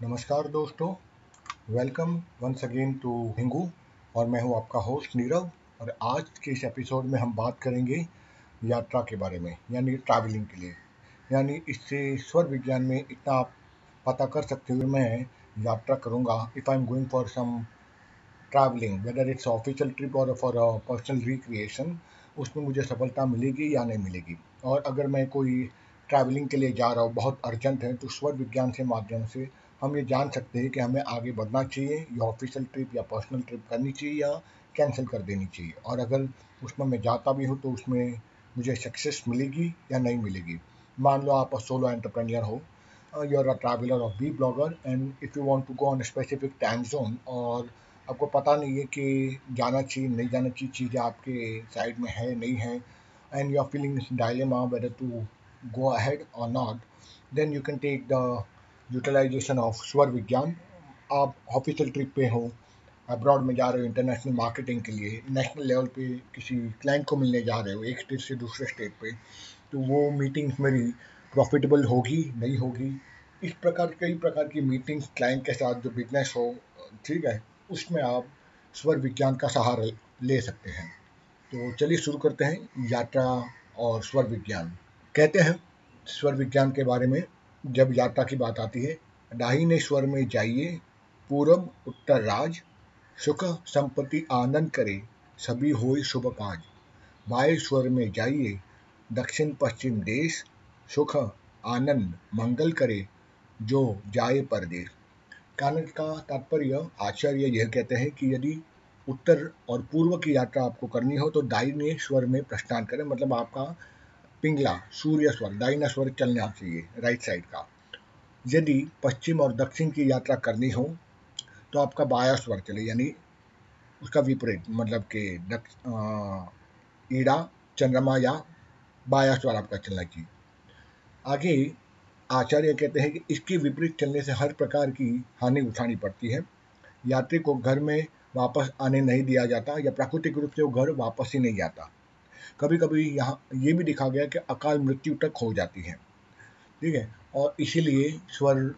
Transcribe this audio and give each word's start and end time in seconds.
नमस्कार 0.00 0.46
दोस्तों। 0.48 0.88
Welcome 1.68 2.10
once 2.40 2.64
again 2.64 2.92
to 3.02 3.12
हिंगू 3.38 3.62
और 4.14 4.26
मैं 4.26 4.40
हूँ 4.42 4.56
आपका 4.56 4.78
होस्ट 4.78 5.14
नीरव 5.16 5.48
और 5.80 5.92
आज 6.04 6.38
के 6.44 6.50
इस 6.50 6.64
एपिसोड 6.64 7.04
में 7.04 7.18
हम 7.20 7.32
बात 7.36 7.58
करेंगे 7.60 8.04
यात्रा 8.64 9.00
के 9.00 9.16
बारे 9.16 9.38
में, 9.38 9.56
यानी 9.70 9.96
ट्रैवलिंग 9.96 10.44
के 10.46 10.60
लिए। 10.60 10.74
यानी 11.32 11.60
इससे 11.68 12.16
स्वर 12.18 12.46
विज्ञान 12.48 12.82
में 12.82 12.98
इतना 12.98 13.34
आप 13.34 13.52
पता 14.06 14.26
कर 14.26 14.42
सकते 14.42 14.74
हुए 14.74 14.86
मैं 14.86 15.26
यात्रा 15.64 15.96
करूँगा 15.96 16.38
if 16.56 16.70
I 16.70 16.76
am 16.76 16.86
going 16.86 17.06
for 17.08 17.28
some 17.28 17.58
travelling 18.52 19.00
whether 19.06 19.30
it's 19.30 19.48
official 19.48 19.90
trip 19.90 20.16
और 20.16 20.34
फॉर 20.34 20.56
पर्सनल 20.88 21.26
रिक्रिएशन 21.26 21.98
उसमें 22.38 22.64
मुझे 22.64 22.82
सफलता 22.84 23.26
मिलेगी 23.26 23.74
या 23.74 23.84
नहीं 23.84 23.98
मिलेगी। 23.98 24.38
और 24.64 24.82
अगर 24.86 25.06
मैं 25.06 25.28
कोई 25.28 25.62
ट्रैवलिंग 26.08 26.48
के 26.48 26.56
लिए 26.56 26.72
जा 26.72 26.92
रहा 26.92 27.04
हूँ, 27.04 27.12
बहुत 27.14 27.40
अर्जेंट 27.44 27.84
है 27.84 27.94
तो 27.94 28.08
स्वर 28.08 28.32
विज्ञान 28.34 28.70
से 28.72 28.84
माध्यम 28.84 29.24
से 29.26 29.48
हम 29.80 29.96
ये 29.96 30.02
जान 30.04 30.30
सकते 30.30 30.58
हैं 30.58 30.70
कि 30.70 30.80
हमें 30.80 31.02
आगे 31.02 31.32
बढ़ना 31.32 31.62
चाहिए, 31.64 31.96
या 32.12 32.24
ऑफिशियल 32.24 32.64
ट्रिप 32.72 32.94
या 32.96 33.02
पर्सनल 33.10 33.40
ट्रिप 33.48 33.64
करनी 33.70 33.92
चाहिए, 33.92 34.14
या 34.14 34.32
कैंसिल 34.74 35.06
कर 35.06 35.22
देनी 35.22 35.46
चाहिए। 35.46 35.72
और 35.86 36.00
अगर 36.00 36.28
उसमें 36.64 36.86
मैं 36.86 37.00
जाता 37.02 37.32
भी 37.32 37.44
हूँ 37.44 37.60
तो 37.60 37.70
उसमें 37.72 38.20
मुझे 38.56 38.74
सक्सेस 38.76 39.22
मिलेगी 39.28 39.66
या 39.92 39.98
नहीं 39.98 40.18
मिलेगी। 40.18 40.58
मान 40.98 41.22
लो 41.22 41.32
आप 41.32 41.58
सोलो 41.60 41.90
एंटरप्रेन्योर 41.90 42.42
हो 42.42 42.60
यू 43.24 43.38
आर 43.38 43.48
अ 43.48 43.52
ट्रैवलर 43.60 44.00
और 44.00 44.14
be 44.18 44.30
blogger 44.30 44.76
and 44.86 45.12
if 45.24 45.38
you 45.38 45.44
want 45.44 45.66
to 45.66 45.74
go 45.74 45.86
on 45.86 46.02
specific 46.02 46.54
time 46.60 46.82
zone 46.84 47.16
और 47.28 47.68
आपको 48.08 48.26
पता 48.34 48.56
नहीं 48.56 48.78
है 48.78 48.84
कि 48.84 49.38
जाना 49.52 49.82
चाहिए, 49.82 50.08
नहीं 50.08 50.28
जाना 50.28 50.48
चाहिए, 50.48 50.72
चीज़ें 50.72 51.00
आपके 51.00 51.60
साइड 51.74 51.98
में 52.00 52.10
है, 52.10 52.34
नहीं 52.34 52.54
है 52.56 52.76
and 53.32 53.50
you 53.54 53.60
are 53.62 53.68
feeling 53.72 53.98
dilemma 54.12 54.62
whether 54.64 54.92
to 54.98 55.24
go 55.74 55.94
ahead 55.96 56.24
और 56.34 56.50
not 56.50 57.34
then 57.34 57.52
you 57.52 57.60
can 57.60 57.78
take 57.78 58.06
the 58.12 58.22
utilization 58.94 59.58
of 59.58 59.76
स्वर 59.76 60.10
विज्ञान 60.10 60.56
आप 61.12 61.34
ऑफिशियल 61.56 61.90
ट्रिप 61.90 62.12
पे 62.16 62.26
हो 62.28 62.52
अब्रॉड 63.10 63.42
में 63.42 63.54
जा 63.54 63.68
रहे 63.70 63.80
हो 63.80 63.86
इंटरनेशनल 63.86 64.32
मार्केटिंग 64.32 64.80
के 64.82 64.92
लिए 64.92 65.22
नेशनल 65.30 65.66
लेवल 65.66 65.86
पे 65.86 66.08
किसी 66.34 66.56
क्लाइंट 66.82 67.04
को 67.04 67.16
मिलने 67.16 67.42
जा 67.42 67.60
रहे 67.60 67.74
हो, 67.74 67.84
एक 67.84 68.00
स्टेट 68.00 68.20
से 68.20 68.34
दूसरे 68.34 68.66
स्टेट 68.66 68.92
पे 68.92 69.12
तो 69.72 69.78
वो 69.78 70.10
मीटिंग्स 70.10 70.60
मेरी 70.60 70.82
प्रॉफिटेबल 71.32 71.84
होगी, 71.84 72.32
नहीं 72.36 72.56
होगी? 72.56 73.00
इस 73.44 73.52
प्रकार, 73.52 73.86
कई 73.86 74.14
प्रकार 74.14 74.48
की 74.48 74.60
मीटिंग्स 74.60 75.10
क्लाइंट 75.16 75.44
के 75.46 75.52
साथ 75.52 75.74
जो 75.74 75.90
बिज़नेस 75.90 76.32
हो, 76.36 76.54
ठीक 77.06 77.26
है, 77.26 77.42
उसमें 77.70 78.02
आप 78.02 78.26
स्वर 78.74 78.96
विज्ञान 78.96 79.34
का 79.34 79.48
सहारा 79.48 79.84
ले 80.22 80.40
सकते 80.40 80.70
हैं। 80.70 80.88
तो 81.52 81.72
चलिए 81.72 81.98
शुरू 81.98 82.18
करते 82.18 82.44
हैं, 82.44 82.68
यात्रा 82.90 83.44
और 83.78 84.02
स्वर 84.02 84.26
विज्ञान 84.26 84.76
कहते 85.14 85.38
हैं 85.38 85.60
स्वर 86.06 86.34
विज्ञान 86.34 86.70
के 86.70 86.84
बारे 86.84 87.06
में 87.06 87.22
जब 87.66 87.92
यात्रा 87.98 88.24
की 88.24 88.36
बात 88.36 88.60
आती 88.60 88.82
है 88.82 88.98
दाहिने 89.34 89.78
स्वर 89.78 90.06
में 90.06 90.28
जाइए 90.28 90.80
पूर्व 91.28 91.68
उत्तर 91.86 92.22
राज, 92.22 92.62
सुख 93.24 93.44
संपत्ति 93.44 94.26
आनंद 94.32 94.70
करे, 94.70 95.02
सभी 95.38 95.70
हो 95.70 96.02
शुभ 96.02 96.26
काज। 96.26 96.58
बाएँ 97.28 97.56
स्वर 97.56 97.88
में 97.88 98.12
जाइए, 98.12 98.60
दक्षिण 99.12 99.52
पश्चिम 99.52 100.00
देश, 100.00 100.44
सुख, 100.94 101.16
आनंद, 101.66 102.14
मंगल 102.34 102.72
करे, 102.72 103.08
जो 103.62 104.00
जाए 104.10 104.40
परदेश। 104.40 104.88
कहने 105.58 105.82
का 105.82 106.18
तात्पर्य, 106.18 106.88
आचार्य 107.00 107.46
यह 107.46 107.68
कहते 107.68 107.94
हैं 107.94 108.10
कि 108.10 108.34
यदि 108.34 108.64
उत्तर 109.08 109.50
और 109.68 109.82
पूर्व 109.82 110.16
की 110.16 110.36
यात्रा 110.36 110.64
आपको 110.64 110.86
करनी 110.86 111.16
हो 111.16 111.30
तो 111.30 111.42
दाहिने 111.42 111.94
स्वर 111.94 112.26
में 112.26 112.42
प्रस्थान 112.44 112.84
करें 112.84 113.04
मतलब 113.04 113.34
आपका 113.34 113.76
पिंगला, 114.42 114.76
सूर्य 114.92 115.30
स्वर 115.30 115.54
दाइना 115.54 115.86
स्वर 115.88 116.08
चलना 116.18 116.46
चाहिए 116.50 116.86
राइट 116.98 117.22
साइड 117.22 117.44
का। 117.44 117.66
यदि 118.44 118.74
पश्चिम 119.02 119.40
और 119.40 119.52
दक्षिण 119.54 119.90
की 119.90 120.10
यात्रा 120.10 120.36
करनी 120.38 120.70
हो 120.70 120.84
तो 121.72 121.78
आपका 121.78 122.04
बाया 122.04 122.34
स्वर 122.36 122.60
चले, 122.60 122.82
यानी 122.82 123.12
उसका 124.02 124.20
विपरीत 124.20 124.64
मतलब 124.70 125.04
कि 125.14 125.20
ईड़ा, 127.10 127.36
चंद्रमा 127.78 128.16
या 128.18 128.32
बाया 129.06 129.34
स्वर 129.34 129.54
आपका 129.54 129.76
चलना 129.76 130.02
चाहिए। 130.02 130.26
आगे 131.24 131.72
आचार्य 132.30 132.74
कहते 132.74 133.00
हैं 133.00 133.10
कि 133.12 133.20
इसके 133.30 133.56
विपरीत 133.56 133.96
चलने 134.00 134.22
से 134.22 134.32
हर 134.32 134.52
प्रकार 134.52 134.90
की 134.90 135.08
हानि 135.40 135.60
उठानी 135.60 135.96
पड़ती 135.96 136.28
है। 136.28 136.40
यात्री 137.06 137.38
को 137.38 137.54
घर 137.54 137.80
में 137.80 138.06
वापस 138.36 138.70
आने 138.82 139.00
नहीं 139.00 139.22
दिया 139.22 139.44
जाता 139.46 139.74
या 139.80 139.90
प्राकृतिक 139.92 140.38
रूप 140.38 140.52
से 140.52 140.62
वो 140.62 140.68
घर 140.70 140.90
वापस 140.94 141.32
ही 141.34 141.40
नहीं 141.40 141.62
आता। 141.62 141.90
कभी 142.60 142.78
कभी 142.78 143.10
यहाँ 143.10 143.46
ये 143.54 143.72
भी 143.72 143.84
देखा 143.84 144.08
गया 144.08 144.26
कि 144.26 144.38
अकाल 144.38 144.78
मृत्यु 144.78 145.14
तक 145.14 145.32
हो 145.42 145.54
जाती 145.54 145.82
है। 145.82 145.92
ठीक 146.82 146.94
है? 146.94 147.14
और 147.34 147.54
इसीलिए 147.60 148.20
स्वर 148.28 148.74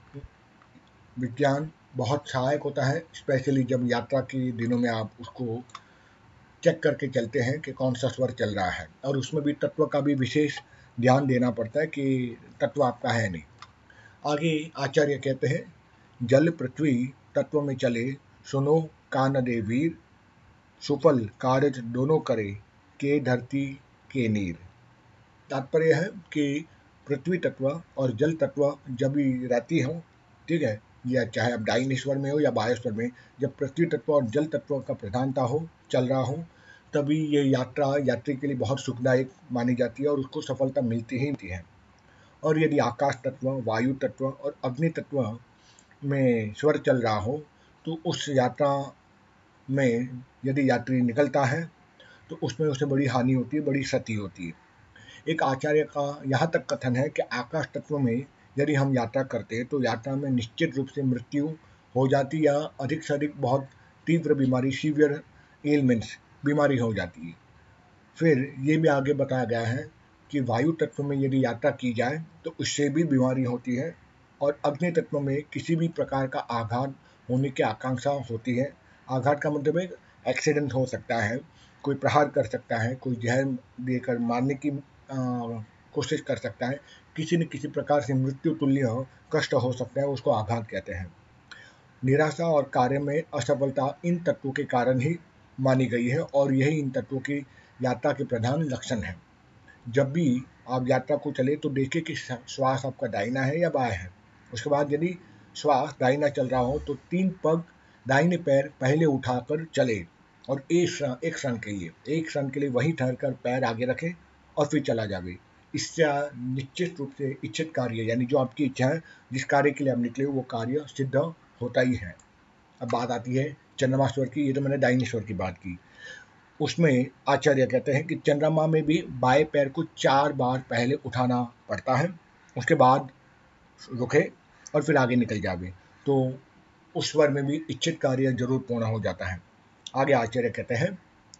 विज्ञान 1.19 1.71
बहुत 1.97 2.28
सहायक 2.28 2.62
होता 2.62 2.87
है, 2.87 2.99
स्पेशली 3.15 3.62
जब 3.62 3.91
यात्रा 3.91 4.21
के 4.21 4.53
दिनों 4.53 4.78
में 4.78 4.91
आप 4.91 5.12
उसको 5.21 5.65
चेक 6.62 6.83
करके 6.83 7.09
चलते 7.09 7.39
हैं 7.39 7.61
कि 7.61 7.73
कौन 7.73 7.95
सा 7.95 8.09
स्वर 8.09 8.31
चल 8.31 8.55
रहा 8.55 8.71
है। 8.71 8.89
और 9.05 9.17
उसमें 9.17 9.45
भी 9.45 9.53
तत्व 9.53 9.87
का 9.87 10.01
भी 10.01 10.15
विशेष 10.15 10.59
ध्यान 11.01 11.27
देना 11.27 11.51
पड़ता 11.51 11.81
है 11.81 11.87
कि 11.87 12.37
तत्व 12.61 12.83
आपका 12.83 13.11
है 13.11 13.28
नहीं। 13.28 13.43
आगे 14.27 14.71
आचार्य 14.77 15.17
कहते 15.17 15.47
हैं, 15.47 15.75
जल 16.23 16.49
पृथ्वी 16.49 17.11
तत्व 17.34 17.61
में 17.61 17.77
चले, 17.77 18.12
सुनो 18.45 18.91
कान 19.12 19.33
दे 19.33 19.61
वीर 19.61 19.99
सुफल, 20.81 21.31
कारज 21.41 21.78
दोनों 21.78 22.19
करे 22.19 22.57
के 23.00 23.20
धरती 23.20 23.66
के 24.12 24.28
नीर। 24.28 24.59
तात्पर्य 25.50 25.92
है 25.92 26.04
कि 26.04 26.66
पृथ्वी 27.06 27.38
तत्व 27.38 27.82
और 27.98 28.12
जल 28.12 28.32
तत्व 28.32 28.78
जब 28.91 29.12
भी 29.12 29.47
रहती 29.47 29.81
हो, 29.81 30.03
ठीक 30.48 30.62
है, 30.62 30.81
या 31.06 31.25
चाहे 31.25 31.53
अब 31.53 31.64
डाइनेश्वर 31.64 32.19
में 32.19 32.31
हो 32.31 32.41
या 32.41 32.50
बायोस्वर 32.50 32.92
में, 32.92 33.10
जब 33.41 33.56
पृथ्वी 33.56 33.86
तत्व 33.86 34.12
और 34.12 34.25
जल 34.25 34.47
तत्व 34.47 34.78
का 34.81 34.94
प्रधानता 34.94 35.42
हो, 35.42 35.69
चल 35.91 36.09
रहा 36.09 36.20
हो, 36.20 36.44
तभी 36.94 37.26
ये 37.26 37.42
यात्रा, 37.42 37.94
यात्री 37.98 38.34
के 38.36 38.47
लिए 38.47 38.56
बहुत 38.56 38.81
सुखदायक 38.81 39.30
मानी 39.53 39.75
जाती 39.75 40.03
है 40.03 40.09
और 40.09 40.19
उसको 40.19 40.41
सफलता 40.41 40.80
मिलती 40.80 41.19
ही 41.19 41.48
है। 41.48 41.65
और 42.44 42.62
यदि 42.62 42.78
आकाश 42.78 43.15
तत्व, 43.25 43.48
वायु 43.50 43.94
तत्व 43.94 44.26
और 44.26 44.56
अग्नि 44.65 44.88
तत्व 44.88 45.38
में 46.04 46.54
स्वर 46.54 46.76
चल 46.78 47.03
रहा 47.03 47.19
हो 47.19 47.42
तो 47.84 47.98
उस 48.06 48.28
यात्रा 48.28 48.92
में 49.70 50.22
यदि 50.44 50.70
यात्री 50.70 51.00
निकलता 51.00 51.44
है 51.44 51.78
तो 52.31 52.39
उसमें 52.43 52.69
उसे 52.69 52.87
बड़ी 52.87 53.06
हानि 53.06 53.33
होती 53.33 53.56
है, 53.56 53.62
बड़ी 53.62 53.83
क्षति 53.83 54.15
होती 54.15 54.47
है। 54.47 54.53
एक 55.28 55.43
आचार्य 55.43 55.83
का 55.91 56.22
यहाँ 56.27 56.50
तक 56.50 56.66
कथन 56.71 56.97
है 56.97 57.09
कि 57.09 57.22
आकाश 57.22 57.66
तत्व 57.75 57.99
में 57.99 58.25
यदि 58.59 58.75
हम 58.75 58.94
यात्रा 58.94 59.22
करते 59.25 59.56
हैं 59.56 59.65
तो 59.66 59.83
यात्रा 59.84 60.15
में 60.16 60.31
निश्चित 60.31 60.77
रूप 60.77 60.89
से 60.89 61.03
मृत्यु 61.03 61.49
हो 61.94 62.06
जाती 62.09 62.47
या 62.47 62.55
अधिक 62.81 63.03
से 63.05 63.15
अधिक 63.15 63.41
बहुत 63.41 63.69
तीव्र 64.06 64.34
बीमारी 64.34 64.71
सीवियर 64.72 65.21
एलमेंट्स 65.65 66.16
बीमारी 66.44 66.77
हो 66.78 66.93
जाती 66.94 67.27
है। 67.28 67.34
फिर 68.16 68.55
ये 68.60 68.77
भी 68.77 68.89
आगे 68.89 69.15
बताया 69.15 69.45
गया 69.45 69.60
है 69.60 69.89
कि 70.31 70.41
वायु 70.41 70.72
तत्व 70.72 71.03
में 71.03 71.16
यदि 71.16 71.45
यात्रा 71.45 71.71
की 71.72 71.93
जाए 71.93 72.22
तो 72.45 72.55
उससे 72.60 72.89
भी 72.89 73.05
बीमारी 73.05 73.45
होती 73.45 73.75
है 73.77 73.95
और 74.41 74.59
अग्नि 74.65 74.91
तत्व 74.91 75.21
में 75.21 75.37
किसी 75.53 75.77
भी 75.77 75.89
प्रकार 75.89 76.27
का 76.27 76.41
आघात 76.41 76.95
होने 77.28 77.50
की 77.50 77.62
आकांक्षा 77.62 78.10
होती 78.31 78.56
है। 78.56 78.72
आघात 79.09 79.41
का 79.41 79.50
मतलब 79.50 79.78
एक 79.78 79.95
एक्सीडेंट 80.28 80.75
हो 80.75 80.84
सकता 80.87 81.16
है। 81.16 81.39
कोई 81.83 81.94
प्रहार 81.94 82.28
कर 82.28 82.47
सकता 82.47 82.77
है, 82.77 82.94
कोई 82.94 83.16
जहर 83.16 83.44
देकर 83.81 84.19
मारने 84.19 84.55
की 84.56 84.71
कोशिश 85.94 86.21
कर 86.21 86.37
सकता 86.37 86.66
है, 86.66 86.81
किसी 87.16 87.37
न 87.37 87.44
किसी 87.44 87.69
प्रकार 87.69 88.00
से 88.00 88.15
मृत्यु 88.15 88.55
तुल्य 88.55 88.81
हो, 88.81 89.06
कष्ट 89.34 89.55
हो 89.55 89.72
सकता 89.72 90.00
है, 90.00 90.06
उसको 90.06 90.31
आघात 90.31 90.66
कहते 90.71 90.93
हैं। 90.93 91.12
निराशा 92.03 92.47
और 92.47 92.71
कार्य 92.75 92.99
में 92.99 93.22
असफलता 93.34 93.99
इन 94.05 94.19
तत्वों 94.19 94.53
के 94.53 94.65
कारण 94.65 95.00
ही 95.00 95.16
मानी 95.59 95.87
गई 95.87 96.09
है 96.09 96.21
और 96.21 96.53
यही 96.55 96.78
इन 96.78 96.91
तत्वों 96.91 97.21
की 97.21 97.39
यात्रा 97.81 98.12
के 98.12 98.25
प्रधान 98.25 98.62
लक्षण 98.65 99.03
है। 99.03 99.16
जब 99.89 100.12
भी 100.12 100.43
आप 100.71 100.89
यात्रा 100.89 101.16
को 101.16 101.33
चले 101.33 101.56
तो 101.56 101.71
देखें 101.71 102.00
कि 102.03 102.15
श्वास 102.15 102.84
आपका 102.87 103.06
दाहिना 103.06 103.43
है 103.43 103.60
या 103.60 103.71
बाया 103.71 103.95
है। 103.95 104.10
उसके 104.50 104.71
बाद 104.71 104.93
यदि 104.93 105.15
श्वास 105.56 105.97
दाहिना 106.01 106.28
चल 106.28 106.48
रहा 106.48 106.60
हो 106.60 106.78
तो 106.78 106.95
तीन 107.10 107.30
पग 107.45 107.63
दाहिने 108.07 108.36
पैर 108.39 108.71
पहले 108.80 109.04
उठाकर 109.04 109.65
चले। 109.75 109.97
और 110.48 110.62
एक 110.72 111.21
एक 111.24 111.34
क्षण 111.34 111.56
के 111.56 111.71
लिए, 111.71 111.91
एक 112.09 112.27
क्षण 112.27 112.48
के 112.48 112.60
लिए 112.60 112.68
वहीं 112.68 112.92
ठहर 112.92 113.15
कर 113.15 113.33
पैर 113.45 113.65
आगे 113.65 113.86
रखें 113.86 114.12
और 114.56 114.66
फिर 114.66 114.83
चला 114.83 115.04
जावे। 115.06 115.36
इससे 115.74 116.04
निश्चित 116.36 116.98
रूप 116.98 117.12
से 117.18 117.36
इच्छित 117.45 117.72
कार्य, 117.74 118.03
यानी 118.03 118.27
जो 118.27 118.39
आपकी 118.39 118.65
इच्छा 118.65 118.86
है, 118.86 119.03
जिस 119.33 119.45
कार्य 119.45 119.71
के 119.71 119.84
लिए 119.84 119.92
आप 119.92 119.98
निकले 119.98 120.24
वो 120.24 120.42
कार्य 120.42 120.84
सिद्ध 120.89 121.16
होता 121.62 121.80
ही 121.80 121.95
है। 121.95 122.15
अब 122.80 122.89
बात 122.89 123.10
आती 123.10 123.34
है 123.36 123.56
चंद्रमा 123.78 124.06
स्वर 124.06 124.28
की, 124.28 124.47
ये 124.47 124.53
तो 124.53 124.60
मैंने 124.60 124.77
डाइनेश्वर 124.77 125.24
की 125.24 125.34
बात 125.34 125.59
की। 125.59 125.78
उसमें 126.60 127.06
आचार्य 127.28 127.66
कहते 127.66 127.92
हैं 127.92 128.06
कि 128.06 128.15
चंद्रमा 128.16 128.66
में 128.66 128.83
भी 128.83 129.03
बाएँ 129.10 129.44
पैर 129.44 129.68
को 129.68 129.83
चार 129.98 130.33
बार 130.33 130.59
पहले 130.71 130.94
उठाना 131.06 131.42
पड़ता 131.68 131.97
है, 131.97 132.09
उसके 132.56 132.74
बाद 132.74 133.10
रुके 133.92 134.22
और 134.74 134.83
फिर 134.83 134.97
आगे 134.97 135.16
निकल 135.16 135.41
जावे। 135.41 135.72
तो 136.06 136.39
उस 136.94 137.12
स्वर 137.12 137.30
में 137.30 137.44
भी 137.47 137.60
इच्छित 137.71 138.01
कार्य 138.01 138.33
ज़रूर 138.33 138.59
पूर्ण 138.59 138.84
हो 138.84 139.01
जाता 139.01 139.27
है। 139.27 139.47
आगे 139.97 140.13
आचार्य 140.13 140.51
कहते 140.51 140.75
हैं 140.75 140.97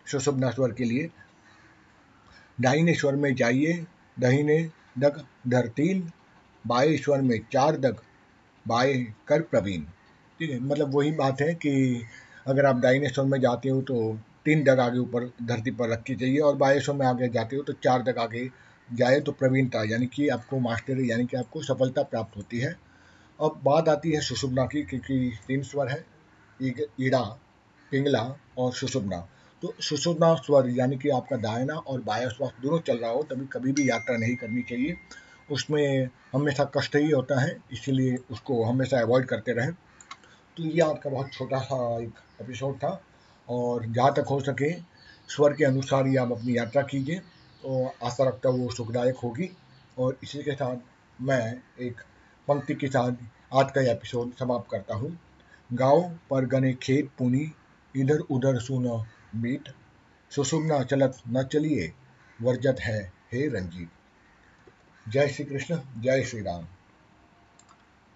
सुशुभना 0.07 0.51
स्वर 0.51 0.73
के 0.73 0.85
लिए, 0.85 1.11
दाहिने 2.59 2.95
स्वर 2.95 3.17
में 3.17 3.35
जाइए, 3.35 3.73
दहीने 4.17 4.63
दग 4.99 5.23
धर 5.49 5.67
तीन, 5.69 6.11
बाएँ 6.65 6.97
स्वर 6.97 7.21
में 7.21 7.39
चार 7.53 7.77
दग 7.77 8.01
बाय 8.67 8.95
कर 9.29 9.43
प्रवीण। 9.43 9.83
ठीक 10.41 10.51
है 10.51 10.59
मतलब 10.61 10.95
वही 10.95 11.11
बात 11.13 11.41
है 11.41 11.53
कि 11.55 12.03
अगर 12.47 12.67
आप 12.67 12.77
दाहिने 12.77 13.09
स्वर 13.09 13.25
में 13.25 13.41
जाते 13.41 13.69
हो 13.69 13.81
तो 13.83 14.19
तीन 14.45 14.63
दग 14.65 14.81
आगे 14.81 14.99
ऊपर 14.99 15.31
धरती 15.43 15.71
पर 15.71 15.89
रखनी 15.89 16.17
चाहिए 16.17 16.39
और 16.39 16.57
बाएँ 16.57 16.81
स्वर 16.81 16.95
में 16.95 17.07
आगे 17.07 17.29
जाते 17.29 17.57
हो 17.57 17.63
तो 17.63 17.73
चार 17.75 18.03
दग 18.03 18.19
आगे 18.19 18.49
जाए 18.89 19.21
तो 19.21 19.33
प्रवीणता, 19.33 19.83
यानी 19.85 20.07
कि 20.07 20.29
आपको 20.29 20.59
मास्टरी, 20.59 21.11
यानी 21.11 21.27
कि 21.27 21.37
आपको 21.37 21.63
सफलता 21.63 22.03
प्राप्त 22.03 22.37
होती 22.37 22.59
है। 22.59 22.73
अब 23.39 23.61
बात 23.65 23.89
आती 23.89 24.13
है 24.13 24.21
सुषुम्ना 24.21 24.65
की, 24.67 24.83
क्योंकि 24.83 25.33
तीन 25.49 25.63
स्वर 25.63 25.89
है 25.89 26.05
ईड़ा 27.01 27.21
पिंगला 27.91 28.23
और 28.59 28.73
सुषुम्ना 28.73 29.27
तो 29.63 29.73
सुषुम्ना 29.81 30.35
स्वर, 30.37 30.69
यानी 30.71 30.97
कि 30.97 31.09
आपका 31.09 31.37
दायना 31.37 31.75
और 31.75 32.01
बाया 32.01 32.29
स्वर 32.29 32.53
दोनों 32.63 32.79
चल 32.79 32.99
रहा 32.99 33.11
हो, 33.11 33.23
तभी 33.23 33.47
कभी 33.47 33.73
भी 33.73 33.89
यात्रा 33.91 34.17
नहीं 34.17 34.37
करनी 34.37 34.63
चाहिए। 34.63 34.97
उसमें 35.51 36.09
हमेशा 36.33 36.65
कष्ट 36.77 36.97
ही 36.97 37.11
होता 37.11 37.41
है, 37.41 37.57
इसीलिए 37.73 38.17
उसको 38.31 38.63
हमेशा 38.65 39.01
अवॉइड 39.01 39.27
करते 39.27 39.53
रहें। 39.53 39.73
तो 40.57 40.63
ये 40.63 40.81
आपका 40.81 41.11
बहुत 41.11 41.33
छोटा 41.33 41.59
सा 41.61 41.77
एक 42.03 42.21
एपिसोड 42.41 42.77
था, 42.77 43.01
और 43.49 43.87
जहाँ 43.87 44.13
तक 44.15 44.27
हो 44.31 44.41
सके, 44.41 44.73
स्वर 45.29 45.53
के 45.53 45.65
अनुसार 45.65 46.07
ही 46.07 46.17
आप 46.17 46.33
अपनी 46.33 46.57
यात्रा 46.59 46.83
कीजिए 46.83 47.19
तो 47.63 47.85
आशा 48.05 48.25
रखता 48.25 48.49
हूँ 48.49 48.65
वो 48.65 48.71
सुखदायक 48.71 49.17
होगी। 49.17 49.51
और 49.99 50.19
इसी 50.23 50.43
के 50.43 50.53
साथ 50.53 50.77
मैं 51.21 51.63
एक 51.81 52.01
पंक्ति 52.49 52.75
के 52.75 52.89
साथ 52.89 53.13
आज 53.53 53.71
का 53.71 53.81
एपिसोड 53.93 54.33
समाप्त 54.35 54.71
करता 54.71 54.95
हूँ। 54.95 55.19
गाँव 55.71 56.03
पर 56.31 56.45
गने 56.47 56.73
खेत, 56.75 57.11
पुनी 57.19 57.51
इधर 57.97 58.19
उधर 58.19 58.59
सुनो, 58.61 59.07
मीट। 59.35 59.69
सुसुमना 60.31 60.83
चलत, 60.83 61.23
न 61.29 61.43
चलिए, 61.43 61.93
वर्जत 62.43 62.77
है, 62.81 63.13
हे 63.33 63.49
रंजीत। 63.49 63.91
जय 65.09 65.29
श्री 65.29 65.45
कृष्ण 65.45 65.81
जय 65.99 66.23
श्री 66.23 66.41
राम 66.41 66.67